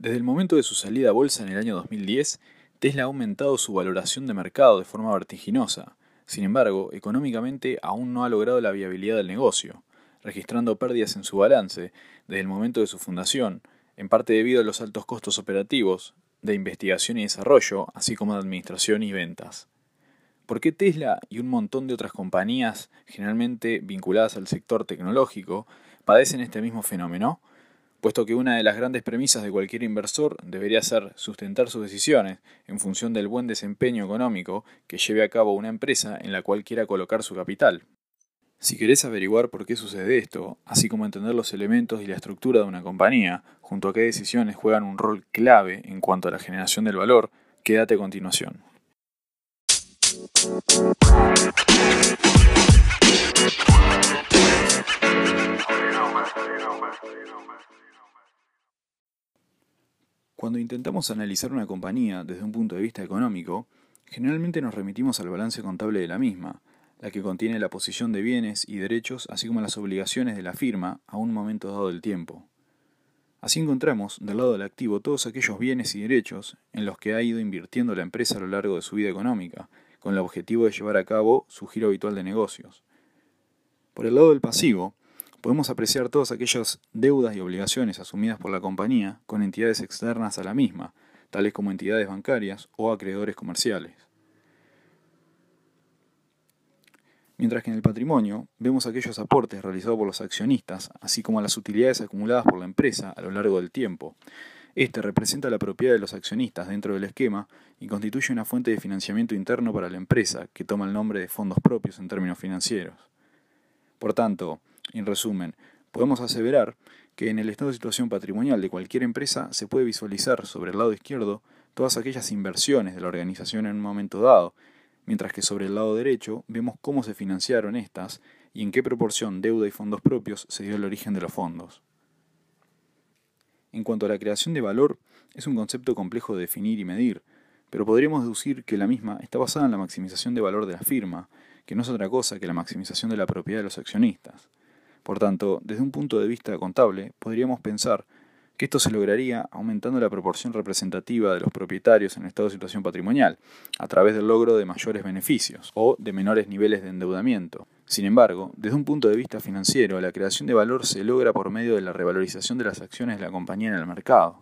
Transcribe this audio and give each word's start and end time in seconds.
Desde 0.00 0.16
el 0.16 0.22
momento 0.22 0.56
de 0.56 0.62
su 0.62 0.74
salida 0.74 1.10
a 1.10 1.12
bolsa 1.12 1.42
en 1.42 1.50
el 1.50 1.58
año 1.58 1.76
2010, 1.76 2.40
Tesla 2.78 3.02
ha 3.02 3.04
aumentado 3.04 3.58
su 3.58 3.74
valoración 3.74 4.26
de 4.26 4.32
mercado 4.32 4.78
de 4.78 4.86
forma 4.86 5.12
vertiginosa. 5.12 5.94
Sin 6.24 6.42
embargo, 6.42 6.88
económicamente 6.94 7.78
aún 7.82 8.14
no 8.14 8.24
ha 8.24 8.30
logrado 8.30 8.62
la 8.62 8.70
viabilidad 8.70 9.18
del 9.18 9.26
negocio, 9.26 9.82
registrando 10.22 10.76
pérdidas 10.76 11.16
en 11.16 11.24
su 11.24 11.36
balance 11.36 11.92
desde 12.26 12.40
el 12.40 12.48
momento 12.48 12.80
de 12.80 12.86
su 12.86 12.98
fundación, 12.98 13.60
en 13.98 14.08
parte 14.08 14.32
debido 14.32 14.62
a 14.62 14.64
los 14.64 14.80
altos 14.80 15.04
costos 15.04 15.38
operativos, 15.38 16.14
de 16.40 16.54
investigación 16.54 17.18
y 17.18 17.24
desarrollo, 17.24 17.88
así 17.92 18.16
como 18.16 18.32
de 18.32 18.40
administración 18.40 19.02
y 19.02 19.12
ventas. 19.12 19.68
¿Por 20.46 20.62
qué 20.62 20.72
Tesla 20.72 21.20
y 21.28 21.40
un 21.40 21.48
montón 21.48 21.86
de 21.86 21.92
otras 21.92 22.12
compañías, 22.12 22.88
generalmente 23.04 23.80
vinculadas 23.80 24.38
al 24.38 24.46
sector 24.46 24.86
tecnológico, 24.86 25.66
padecen 26.06 26.40
este 26.40 26.62
mismo 26.62 26.82
fenómeno? 26.82 27.42
Puesto 28.00 28.26
que 28.26 28.34
una 28.34 28.56
de 28.56 28.62
las 28.62 28.76
grandes 28.76 29.02
premisas 29.02 29.42
de 29.42 29.50
cualquier 29.50 29.82
inversor 29.82 30.36
debería 30.42 30.82
ser 30.82 31.12
sustentar 31.16 31.68
sus 31.68 31.82
decisiones 31.82 32.38
en 32.66 32.80
función 32.80 33.12
del 33.12 33.28
buen 33.28 33.46
desempeño 33.46 34.04
económico 34.04 34.64
que 34.86 34.98
lleve 34.98 35.22
a 35.22 35.28
cabo 35.28 35.54
una 35.54 35.68
empresa 35.68 36.18
en 36.20 36.32
la 36.32 36.42
cual 36.42 36.64
quiera 36.64 36.86
colocar 36.86 37.22
su 37.22 37.34
capital. 37.34 37.84
Si 38.58 38.76
querés 38.76 39.04
averiguar 39.04 39.48
por 39.48 39.64
qué 39.64 39.76
sucede 39.76 40.18
esto, 40.18 40.58
así 40.66 40.88
como 40.88 41.06
entender 41.06 41.34
los 41.34 41.54
elementos 41.54 42.02
y 42.02 42.06
la 42.06 42.16
estructura 42.16 42.60
de 42.60 42.66
una 42.66 42.82
compañía, 42.82 43.42
junto 43.60 43.88
a 43.88 43.94
qué 43.94 44.00
decisiones 44.00 44.56
juegan 44.56 44.82
un 44.82 44.98
rol 44.98 45.24
clave 45.32 45.82
en 45.84 46.00
cuanto 46.00 46.28
a 46.28 46.30
la 46.30 46.38
generación 46.38 46.84
del 46.84 46.96
valor, 46.96 47.30
quédate 47.64 47.94
a 47.94 47.98
continuación. 47.98 48.62
Cuando 60.40 60.58
intentamos 60.58 61.10
analizar 61.10 61.52
una 61.52 61.66
compañía 61.66 62.24
desde 62.24 62.42
un 62.42 62.50
punto 62.50 62.74
de 62.74 62.80
vista 62.80 63.02
económico, 63.02 63.66
generalmente 64.06 64.62
nos 64.62 64.74
remitimos 64.74 65.20
al 65.20 65.28
balance 65.28 65.60
contable 65.60 66.00
de 66.00 66.08
la 66.08 66.18
misma, 66.18 66.62
la 66.98 67.10
que 67.10 67.20
contiene 67.20 67.58
la 67.58 67.68
posición 67.68 68.10
de 68.10 68.22
bienes 68.22 68.66
y 68.66 68.78
derechos, 68.78 69.28
así 69.30 69.48
como 69.48 69.60
las 69.60 69.76
obligaciones 69.76 70.36
de 70.36 70.42
la 70.42 70.54
firma 70.54 71.00
a 71.06 71.18
un 71.18 71.34
momento 71.34 71.68
dado 71.68 71.88
del 71.88 72.00
tiempo. 72.00 72.48
Así 73.42 73.60
encontramos 73.60 74.16
del 74.22 74.38
lado 74.38 74.52
del 74.54 74.62
activo 74.62 75.00
todos 75.00 75.26
aquellos 75.26 75.58
bienes 75.58 75.94
y 75.94 76.00
derechos 76.00 76.56
en 76.72 76.86
los 76.86 76.96
que 76.96 77.12
ha 77.12 77.20
ido 77.20 77.38
invirtiendo 77.38 77.94
la 77.94 78.00
empresa 78.00 78.38
a 78.38 78.40
lo 78.40 78.46
largo 78.46 78.76
de 78.76 78.82
su 78.82 78.96
vida 78.96 79.10
económica, 79.10 79.68
con 79.98 80.14
el 80.14 80.20
objetivo 80.20 80.64
de 80.64 80.70
llevar 80.70 80.96
a 80.96 81.04
cabo 81.04 81.44
su 81.48 81.66
giro 81.66 81.88
habitual 81.88 82.14
de 82.14 82.22
negocios. 82.22 82.82
Por 83.92 84.06
el 84.06 84.14
lado 84.14 84.30
del 84.30 84.40
pasivo, 84.40 84.94
podemos 85.40 85.70
apreciar 85.70 86.08
todas 86.08 86.32
aquellas 86.32 86.80
deudas 86.92 87.34
y 87.36 87.40
obligaciones 87.40 87.98
asumidas 87.98 88.38
por 88.38 88.50
la 88.50 88.60
compañía 88.60 89.20
con 89.26 89.42
entidades 89.42 89.80
externas 89.80 90.38
a 90.38 90.44
la 90.44 90.54
misma, 90.54 90.94
tales 91.30 91.52
como 91.52 91.70
entidades 91.70 92.08
bancarias 92.08 92.68
o 92.76 92.92
acreedores 92.92 93.36
comerciales. 93.36 93.94
Mientras 97.38 97.62
que 97.62 97.70
en 97.70 97.76
el 97.76 97.82
patrimonio 97.82 98.48
vemos 98.58 98.86
aquellos 98.86 99.18
aportes 99.18 99.62
realizados 99.62 99.96
por 99.96 100.06
los 100.06 100.20
accionistas, 100.20 100.90
así 101.00 101.22
como 101.22 101.40
las 101.40 101.56
utilidades 101.56 102.02
acumuladas 102.02 102.44
por 102.44 102.58
la 102.58 102.66
empresa 102.66 103.10
a 103.10 103.22
lo 103.22 103.30
largo 103.30 103.58
del 103.60 103.70
tiempo. 103.70 104.14
Este 104.74 105.00
representa 105.00 105.48
la 105.48 105.58
propiedad 105.58 105.94
de 105.94 105.98
los 105.98 106.12
accionistas 106.12 106.68
dentro 106.68 106.92
del 106.92 107.04
esquema 107.04 107.48
y 107.80 107.86
constituye 107.86 108.34
una 108.34 108.44
fuente 108.44 108.70
de 108.70 108.78
financiamiento 108.78 109.34
interno 109.34 109.72
para 109.72 109.88
la 109.88 109.96
empresa, 109.96 110.48
que 110.52 110.64
toma 110.64 110.84
el 110.84 110.92
nombre 110.92 111.20
de 111.20 111.28
fondos 111.28 111.58
propios 111.62 111.98
en 111.98 112.08
términos 112.08 112.38
financieros. 112.38 112.94
Por 113.98 114.12
tanto, 114.12 114.60
en 114.92 115.06
resumen, 115.06 115.54
podemos 115.92 116.20
aseverar 116.20 116.76
que 117.16 117.30
en 117.30 117.38
el 117.38 117.48
estado 117.48 117.70
de 117.70 117.74
situación 117.74 118.08
patrimonial 118.08 118.60
de 118.60 118.70
cualquier 118.70 119.02
empresa 119.02 119.52
se 119.52 119.66
puede 119.66 119.84
visualizar 119.84 120.46
sobre 120.46 120.70
el 120.70 120.78
lado 120.78 120.92
izquierdo 120.92 121.42
todas 121.74 121.96
aquellas 121.96 122.32
inversiones 122.32 122.94
de 122.94 123.00
la 123.00 123.08
organización 123.08 123.66
en 123.66 123.76
un 123.76 123.82
momento 123.82 124.20
dado, 124.20 124.54
mientras 125.06 125.32
que 125.32 125.42
sobre 125.42 125.66
el 125.66 125.74
lado 125.74 125.94
derecho 125.94 126.44
vemos 126.48 126.76
cómo 126.80 127.02
se 127.02 127.14
financiaron 127.14 127.76
estas 127.76 128.20
y 128.52 128.62
en 128.62 128.72
qué 128.72 128.82
proporción 128.82 129.40
deuda 129.40 129.66
y 129.66 129.70
fondos 129.70 130.00
propios 130.00 130.46
se 130.48 130.64
dio 130.64 130.76
el 130.76 130.84
origen 130.84 131.14
de 131.14 131.20
los 131.20 131.32
fondos. 131.32 131.82
En 133.72 133.84
cuanto 133.84 134.06
a 134.06 134.08
la 134.08 134.18
creación 134.18 134.54
de 134.54 134.60
valor, 134.60 134.98
es 135.34 135.46
un 135.46 135.54
concepto 135.54 135.94
complejo 135.94 136.34
de 136.34 136.42
definir 136.42 136.78
y 136.80 136.84
medir, 136.84 137.22
pero 137.70 137.86
podríamos 137.86 138.22
deducir 138.22 138.64
que 138.64 138.76
la 138.76 138.88
misma 138.88 139.18
está 139.22 139.38
basada 139.38 139.66
en 139.66 139.70
la 139.70 139.78
maximización 139.78 140.34
de 140.34 140.40
valor 140.40 140.66
de 140.66 140.72
la 140.72 140.80
firma, 140.80 141.28
que 141.66 141.76
no 141.76 141.82
es 141.82 141.88
otra 141.88 142.08
cosa 142.08 142.40
que 142.40 142.48
la 142.48 142.52
maximización 142.52 143.10
de 143.10 143.16
la 143.16 143.26
propiedad 143.26 143.60
de 143.60 143.64
los 143.64 143.78
accionistas. 143.78 144.50
Por 145.02 145.18
tanto, 145.18 145.60
desde 145.64 145.82
un 145.82 145.90
punto 145.90 146.20
de 146.20 146.28
vista 146.28 146.56
contable, 146.58 147.12
podríamos 147.18 147.60
pensar 147.60 148.04
que 148.60 148.66
esto 148.66 148.78
se 148.78 148.90
lograría 148.90 149.48
aumentando 149.52 149.98
la 150.00 150.10
proporción 150.10 150.52
representativa 150.52 151.32
de 151.32 151.40
los 151.40 151.50
propietarios 151.50 152.18
en 152.18 152.26
estado 152.26 152.48
de 152.48 152.52
situación 152.52 152.82
patrimonial, 152.82 153.38
a 153.78 153.88
través 153.88 154.14
del 154.14 154.28
logro 154.28 154.58
de 154.58 154.66
mayores 154.66 155.02
beneficios 155.02 155.70
o 155.72 155.96
de 155.98 156.12
menores 156.12 156.46
niveles 156.46 156.82
de 156.82 156.90
endeudamiento. 156.90 157.66
Sin 157.86 158.04
embargo, 158.04 158.52
desde 158.58 158.76
un 158.76 158.84
punto 158.84 159.08
de 159.08 159.16
vista 159.16 159.40
financiero, 159.40 159.98
la 160.02 160.12
creación 160.12 160.46
de 160.46 160.52
valor 160.52 160.84
se 160.84 161.04
logra 161.04 161.32
por 161.32 161.48
medio 161.48 161.74
de 161.74 161.80
la 161.80 161.94
revalorización 161.94 162.58
de 162.58 162.64
las 162.64 162.82
acciones 162.82 163.16
de 163.16 163.24
la 163.24 163.30
compañía 163.30 163.70
en 163.70 163.76
el 163.76 163.86
mercado. 163.86 164.38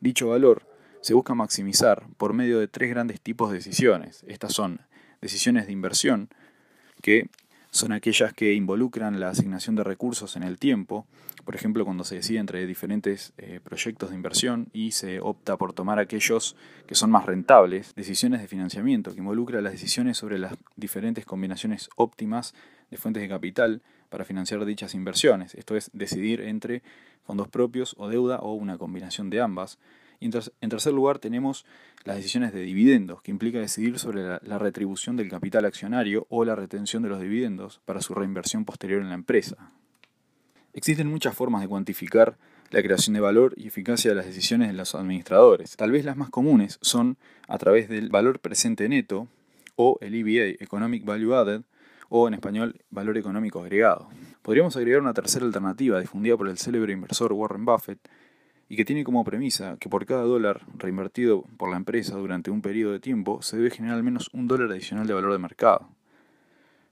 Dicho 0.00 0.28
valor 0.28 0.62
se 1.02 1.12
busca 1.12 1.34
maximizar 1.34 2.06
por 2.16 2.32
medio 2.32 2.58
de 2.58 2.68
tres 2.68 2.88
grandes 2.88 3.20
tipos 3.20 3.50
de 3.50 3.58
decisiones. 3.58 4.24
Estas 4.26 4.54
son 4.54 4.80
decisiones 5.20 5.66
de 5.66 5.72
inversión, 5.72 6.30
que 7.02 7.28
son 7.76 7.92
aquellas 7.92 8.32
que 8.32 8.54
involucran 8.54 9.20
la 9.20 9.28
asignación 9.28 9.76
de 9.76 9.84
recursos 9.84 10.36
en 10.36 10.42
el 10.42 10.58
tiempo, 10.58 11.06
por 11.44 11.54
ejemplo 11.54 11.84
cuando 11.84 12.04
se 12.04 12.16
decide 12.16 12.38
entre 12.38 12.66
diferentes 12.66 13.34
eh, 13.36 13.60
proyectos 13.62 14.10
de 14.10 14.16
inversión 14.16 14.68
y 14.72 14.92
se 14.92 15.20
opta 15.20 15.58
por 15.58 15.74
tomar 15.74 15.98
aquellos 15.98 16.56
que 16.86 16.94
son 16.94 17.10
más 17.10 17.26
rentables, 17.26 17.94
decisiones 17.94 18.40
de 18.40 18.48
financiamiento, 18.48 19.12
que 19.12 19.18
involucra 19.18 19.60
las 19.60 19.72
decisiones 19.72 20.16
sobre 20.16 20.38
las 20.38 20.54
diferentes 20.76 21.26
combinaciones 21.26 21.90
óptimas 21.96 22.54
de 22.90 22.96
fuentes 22.96 23.22
de 23.22 23.28
capital 23.28 23.82
para 24.08 24.24
financiar 24.24 24.64
dichas 24.64 24.94
inversiones, 24.94 25.54
esto 25.54 25.76
es 25.76 25.90
decidir 25.92 26.40
entre 26.40 26.82
fondos 27.26 27.48
propios 27.48 27.94
o 27.98 28.08
deuda 28.08 28.38
o 28.38 28.54
una 28.54 28.78
combinación 28.78 29.28
de 29.28 29.42
ambas, 29.42 29.78
en 30.60 30.70
tercer 30.70 30.92
lugar 30.92 31.18
tenemos 31.18 31.64
las 32.04 32.16
decisiones 32.16 32.52
de 32.52 32.60
dividendos, 32.60 33.22
que 33.22 33.30
implica 33.30 33.58
decidir 33.58 33.98
sobre 33.98 34.22
la, 34.22 34.58
retribución 34.58 35.16
del 35.16 35.28
capital 35.28 35.64
accionario 35.64 36.26
o 36.30 36.44
la 36.44 36.54
retención 36.54 37.02
de 37.02 37.08
los 37.08 37.20
dividendos 37.20 37.80
para 37.84 38.00
su 38.00 38.14
reinversión 38.14 38.64
posterior 38.64 39.02
en 39.02 39.08
la 39.08 39.14
empresa. 39.14 39.70
Existen 40.72 41.08
muchas 41.08 41.34
formas 41.34 41.62
de 41.62 41.68
cuantificar 41.68 42.36
la 42.70 42.82
creación 42.82 43.14
de 43.14 43.20
valor 43.20 43.54
y 43.56 43.68
eficacia 43.68 44.10
de 44.10 44.16
las 44.16 44.26
decisiones 44.26 44.68
de 44.68 44.74
los 44.74 44.94
administradores. 44.94 45.76
Tal 45.76 45.90
vez 45.90 46.04
las 46.04 46.16
más 46.16 46.30
comunes 46.30 46.78
son 46.82 47.16
a 47.48 47.58
través 47.58 47.88
del 47.88 48.10
valor 48.10 48.40
presente 48.40 48.88
neto 48.88 49.28
o 49.76 49.98
el 50.00 50.14
EVA, 50.14 50.56
Economic 50.60 51.04
Value 51.04 51.34
Added, 51.34 51.62
o 52.08 52.28
en 52.28 52.34
español, 52.34 52.76
valor 52.90 53.18
económico 53.18 53.60
agregado. 53.60 54.08
Podríamos 54.42 54.76
agregar 54.76 55.00
una 55.00 55.14
tercera 55.14 55.44
alternativa 55.44 56.00
difundida 56.00 56.36
por 56.36 56.48
el 56.48 56.58
célebre 56.58 56.92
inversor 56.92 57.32
Warren 57.32 57.64
Buffett, 57.64 57.98
y 58.68 58.76
que 58.76 58.84
tiene 58.84 59.04
como 59.04 59.24
premisa 59.24 59.76
que 59.78 59.88
por 59.88 60.06
cada 60.06 60.22
dólar 60.22 60.62
reinvertido 60.76 61.42
por 61.56 61.70
la 61.70 61.76
empresa 61.76 62.16
durante 62.16 62.50
un 62.50 62.62
periodo 62.62 62.92
de 62.92 63.00
tiempo 63.00 63.42
se 63.42 63.56
debe 63.56 63.70
generar 63.70 63.96
al 63.96 64.02
menos 64.02 64.28
un 64.32 64.48
dólar 64.48 64.70
adicional 64.72 65.06
de 65.06 65.14
valor 65.14 65.32
de 65.32 65.38
mercado. 65.38 65.88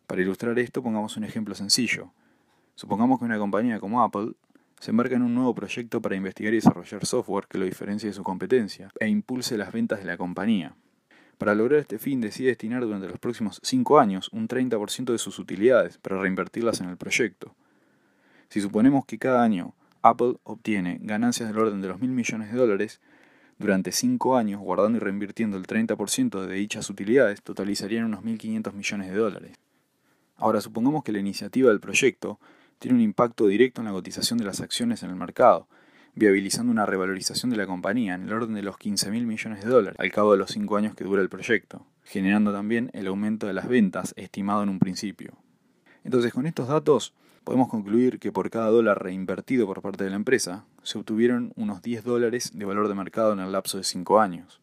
Para 0.07 0.23
ilustrar 0.23 0.59
esto, 0.59 0.83
pongamos 0.83 1.17
un 1.17 1.25
ejemplo 1.25 1.55
sencillo. 1.55 2.13
Supongamos 2.75 3.19
que 3.19 3.25
una 3.25 3.39
compañía 3.39 3.81
como 3.81 4.03
Apple 4.03 4.33
se 4.79 4.91
embarca 4.91 5.17
en 5.17 5.23
un 5.23 5.35
nuevo 5.35 5.55
proyecto 5.55 6.03
para 6.03 6.17
investigar 6.17 6.53
y 6.53 6.57
desarrollar 6.57 7.07
software 7.07 7.47
que 7.49 7.59
lo 7.59 7.65
diferencie 7.65 8.11
de 8.11 8.15
su 8.15 8.23
competencia 8.23 8.91
e 9.01 9.09
impulse 9.09 9.57
las 9.57 9.73
ventas 9.73 10.01
de 10.01 10.05
la 10.05 10.17
compañía. 10.17 10.77
Para 11.39 11.55
lograr 11.55 11.81
este 11.81 11.99
fin 11.99 12.21
decide 12.21 12.49
destinar 12.49 12.83
durante 12.83 13.09
los 13.09 13.19
próximos 13.19 13.61
5 13.63 13.99
años 13.99 14.29
un 14.33 14.47
30% 14.47 15.13
de 15.13 15.19
sus 15.19 15.39
utilidades 15.39 15.99
para 15.99 16.21
reinvertirlas 16.21 16.81
en 16.81 16.91
el 16.91 16.97
proyecto. 16.97 17.55
Si 18.49 18.61
suponemos 18.61 19.05
que 19.07 19.19
cada 19.19 19.43
año 19.43 19.75
Apple 20.05 20.37
obtiene 20.43 20.99
ganancias 21.01 21.49
del 21.49 21.59
orden 21.59 21.81
de 21.81 21.89
los 21.89 21.99
mil 21.99 22.11
millones 22.11 22.53
de 22.53 22.59
dólares 22.59 23.01
durante 23.59 23.91
cinco 23.91 24.37
años, 24.37 24.61
guardando 24.61 24.99
y 24.99 25.01
reinvirtiendo 25.01 25.57
el 25.57 25.67
30% 25.67 26.45
de 26.45 26.55
dichas 26.55 26.91
utilidades, 26.91 27.43
totalizarían 27.43 28.05
unos 28.05 28.23
1.500 28.23 28.75
millones 28.75 29.11
de 29.11 29.17
dólares. 29.17 29.57
Ahora, 30.37 30.61
supongamos 30.61 31.05
que 31.05 31.13
la 31.13 31.21
iniciativa 31.21 31.71
del 31.71 31.81
proyecto 31.81 32.39
tiene 32.79 32.97
un 32.97 33.01
impacto 33.01 33.47
directo 33.47 33.81
en 33.81 33.87
la 33.87 33.93
cotización 33.93 34.39
de 34.39 34.45
las 34.45 34.61
acciones 34.61 35.03
en 35.03 35.09
el 35.09 35.17
mercado, 35.17 35.69
viabilizando 36.15 36.71
una 36.71 36.85
revalorización 36.85 37.51
de 37.51 37.57
la 37.57 37.67
compañía 37.67 38.15
en 38.15 38.25
el 38.25 38.33
orden 38.35 38.55
de 38.55 38.63
los 38.63 38.77
15.000 38.77 39.25
millones 39.25 39.65
de 39.65 39.71
dólares 39.71 39.99
al 39.99 40.13
cabo 40.13 40.33
de 40.33 40.39
los 40.39 40.51
cinco 40.51 40.77
años 40.77 40.95
que 40.95 41.05
dura 41.05 41.23
el 41.23 41.31
proyecto, 41.31 41.87
generando 42.03 42.53
también 42.53 42.91
el 42.93 43.07
aumento 43.07 43.47
de 43.47 43.55
las 43.55 43.69
ventas 43.69 44.13
estimado 44.19 44.63
en 44.65 44.69
un 44.69 44.81
principio. 44.81 45.39
Entonces, 46.05 46.35
con 46.35 46.45
estos 46.45 46.69
datos, 46.69 47.15
podemos 47.45 47.69
concluir 47.69 48.19
que 48.19 48.33
por 48.33 48.51
cada 48.51 48.71
dólar 48.71 49.03
reinvertido 49.03 49.67
por 49.67 49.83
parte 49.83 50.05
de 50.05 50.11
la 50.11 50.17
empresa, 50.17 50.65
se 50.83 50.99
obtuvieron 50.99 51.53
unos 51.57 51.83
10 51.83 52.03
dólares 52.03 52.51
de 52.55 52.65
valor 52.65 52.89
de 52.89 52.95
mercado 52.95 53.33
en 53.33 53.41
el 53.41 53.53
lapso 53.53 53.79
de 53.79 53.85
5 53.85 54.19
años, 54.19 54.61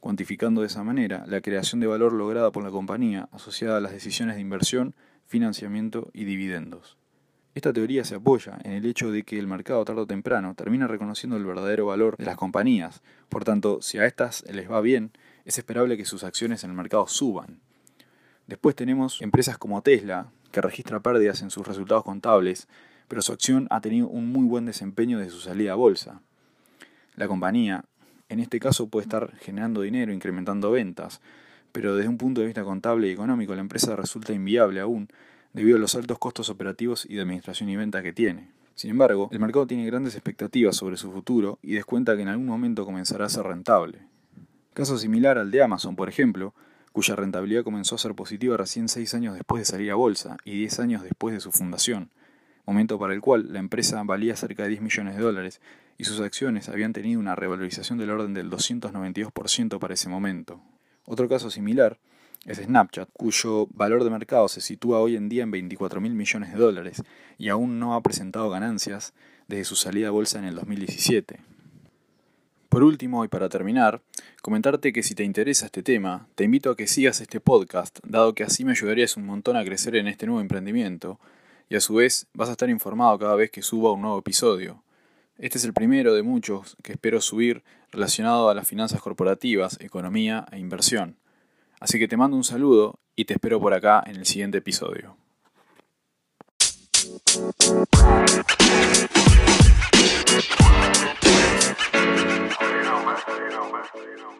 cuantificando 0.00 0.60
de 0.60 0.66
esa 0.66 0.82
manera 0.82 1.24
la 1.26 1.40
creación 1.40 1.80
de 1.80 1.86
valor 1.86 2.12
lograda 2.12 2.50
por 2.50 2.64
la 2.64 2.70
compañía 2.70 3.28
asociada 3.32 3.78
a 3.78 3.80
las 3.80 3.92
decisiones 3.92 4.34
de 4.34 4.42
inversión, 4.42 4.94
financiamiento 5.26 6.10
y 6.12 6.24
dividendos. 6.24 6.98
Esta 7.54 7.72
teoría 7.72 8.04
se 8.04 8.14
apoya 8.14 8.58
en 8.62 8.72
el 8.72 8.86
hecho 8.86 9.10
de 9.10 9.24
que 9.24 9.38
el 9.38 9.46
mercado 9.48 9.84
tarde 9.84 10.02
o 10.02 10.06
temprano 10.06 10.54
termina 10.54 10.86
reconociendo 10.86 11.36
el 11.36 11.44
verdadero 11.44 11.86
valor 11.86 12.16
de 12.16 12.24
las 12.24 12.36
compañías. 12.36 13.02
Por 13.28 13.44
tanto, 13.44 13.82
si 13.82 13.98
a 13.98 14.06
estas 14.06 14.44
les 14.50 14.70
va 14.70 14.80
bien, 14.80 15.10
es 15.44 15.58
esperable 15.58 15.96
que 15.96 16.04
sus 16.04 16.22
acciones 16.22 16.62
en 16.62 16.70
el 16.70 16.76
mercado 16.76 17.08
suban. 17.08 17.60
Después 18.46 18.76
tenemos 18.76 19.20
empresas 19.20 19.58
como 19.58 19.82
Tesla, 19.82 20.30
que 20.52 20.60
registra 20.60 21.00
pérdidas 21.00 21.42
en 21.42 21.50
sus 21.50 21.66
resultados 21.66 22.04
contables, 22.04 22.68
pero 23.08 23.22
su 23.22 23.32
acción 23.32 23.66
ha 23.70 23.80
tenido 23.80 24.08
un 24.08 24.30
muy 24.30 24.46
buen 24.46 24.66
desempeño 24.66 25.18
desde 25.18 25.32
su 25.32 25.40
salida 25.40 25.72
a 25.72 25.76
bolsa. 25.76 26.20
La 27.16 27.28
compañía, 27.28 27.84
en 28.28 28.40
este 28.40 28.60
caso, 28.60 28.88
puede 28.88 29.04
estar 29.04 29.36
generando 29.38 29.82
dinero, 29.82 30.12
incrementando 30.12 30.70
ventas, 30.70 31.20
pero 31.72 31.96
desde 31.96 32.08
un 32.08 32.18
punto 32.18 32.40
de 32.40 32.46
vista 32.46 32.64
contable 32.64 33.08
y 33.08 33.12
económico 33.12 33.54
la 33.54 33.60
empresa 33.60 33.96
resulta 33.96 34.32
inviable 34.32 34.80
aún 34.80 35.08
debido 35.52 35.76
a 35.76 35.80
los 35.80 35.94
altos 35.94 36.18
costos 36.18 36.48
operativos 36.48 37.06
y 37.08 37.14
de 37.14 37.22
administración 37.22 37.68
y 37.68 37.76
venta 37.76 38.02
que 38.02 38.12
tiene. 38.12 38.48
Sin 38.74 38.90
embargo, 38.90 39.28
el 39.32 39.40
mercado 39.40 39.66
tiene 39.66 39.84
grandes 39.86 40.14
expectativas 40.14 40.76
sobre 40.76 40.96
su 40.96 41.12
futuro 41.12 41.58
y 41.62 41.72
descuenta 41.72 42.16
que 42.16 42.22
en 42.22 42.28
algún 42.28 42.46
momento 42.46 42.86
comenzará 42.86 43.26
a 43.26 43.28
ser 43.28 43.44
rentable. 43.44 43.98
Caso 44.72 44.96
similar 44.96 45.36
al 45.36 45.50
de 45.50 45.62
Amazon, 45.62 45.96
por 45.96 46.08
ejemplo, 46.08 46.54
cuya 46.92 47.16
rentabilidad 47.16 47.64
comenzó 47.64 47.94
a 47.94 47.98
ser 47.98 48.14
positiva 48.14 48.56
recién 48.56 48.88
6 48.88 49.14
años 49.14 49.34
después 49.34 49.60
de 49.60 49.64
salir 49.64 49.90
a 49.90 49.94
bolsa 49.94 50.36
y 50.44 50.58
10 50.58 50.80
años 50.80 51.02
después 51.02 51.34
de 51.34 51.40
su 51.40 51.52
fundación, 51.52 52.10
momento 52.66 52.98
para 52.98 53.14
el 53.14 53.20
cual 53.20 53.52
la 53.52 53.58
empresa 53.58 54.02
valía 54.04 54.36
cerca 54.36 54.64
de 54.64 54.70
10 54.70 54.82
millones 54.82 55.16
de 55.16 55.22
dólares 55.22 55.60
y 55.98 56.04
sus 56.04 56.20
acciones 56.20 56.68
habían 56.68 56.92
tenido 56.92 57.20
una 57.20 57.36
revalorización 57.36 57.98
del 57.98 58.10
orden 58.10 58.34
del 58.34 58.50
292% 58.50 59.78
para 59.78 59.94
ese 59.94 60.08
momento. 60.08 60.60
Otro 61.04 61.28
caso 61.28 61.50
similar 61.50 61.98
es 62.46 62.58
Snapchat, 62.58 63.10
cuyo 63.12 63.66
valor 63.74 64.02
de 64.02 64.10
mercado 64.10 64.48
se 64.48 64.60
sitúa 64.60 65.00
hoy 65.00 65.16
en 65.16 65.28
día 65.28 65.42
en 65.42 65.50
24 65.50 66.00
mil 66.00 66.14
millones 66.14 66.52
de 66.52 66.58
dólares 66.58 67.02
y 67.36 67.50
aún 67.50 67.78
no 67.78 67.94
ha 67.94 68.00
presentado 68.00 68.48
ganancias 68.48 69.12
desde 69.46 69.64
su 69.64 69.76
salida 69.76 70.08
a 70.08 70.12
bolsa 70.12 70.38
en 70.38 70.44
el 70.46 70.54
2017. 70.54 71.49
Por 72.70 72.84
último, 72.84 73.24
y 73.24 73.28
para 73.28 73.48
terminar, 73.48 74.00
comentarte 74.42 74.92
que 74.92 75.02
si 75.02 75.16
te 75.16 75.24
interesa 75.24 75.66
este 75.66 75.82
tema, 75.82 76.28
te 76.36 76.44
invito 76.44 76.70
a 76.70 76.76
que 76.76 76.86
sigas 76.86 77.20
este 77.20 77.40
podcast, 77.40 77.98
dado 78.04 78.32
que 78.36 78.44
así 78.44 78.64
me 78.64 78.70
ayudarías 78.70 79.16
un 79.16 79.26
montón 79.26 79.56
a 79.56 79.64
crecer 79.64 79.96
en 79.96 80.06
este 80.06 80.26
nuevo 80.26 80.40
emprendimiento, 80.40 81.18
y 81.68 81.74
a 81.74 81.80
su 81.80 81.94
vez 81.94 82.28
vas 82.32 82.48
a 82.48 82.52
estar 82.52 82.70
informado 82.70 83.18
cada 83.18 83.34
vez 83.34 83.50
que 83.50 83.62
suba 83.62 83.90
un 83.90 84.02
nuevo 84.02 84.20
episodio. 84.20 84.84
Este 85.36 85.58
es 85.58 85.64
el 85.64 85.72
primero 85.72 86.14
de 86.14 86.22
muchos 86.22 86.76
que 86.84 86.92
espero 86.92 87.20
subir 87.20 87.64
relacionado 87.90 88.48
a 88.48 88.54
las 88.54 88.68
finanzas 88.68 89.02
corporativas, 89.02 89.76
economía 89.80 90.46
e 90.52 90.60
inversión. 90.60 91.16
Así 91.80 91.98
que 91.98 92.06
te 92.06 92.16
mando 92.16 92.36
un 92.36 92.44
saludo 92.44 93.00
y 93.16 93.24
te 93.24 93.34
espero 93.34 93.60
por 93.60 93.74
acá 93.74 94.00
en 94.06 94.14
el 94.14 94.26
siguiente 94.26 94.58
episodio 94.58 95.16
you 102.16 102.82
know, 102.84 103.04
man. 103.04 103.18
So 103.26 103.36
you 103.36 103.50
know, 103.50 104.32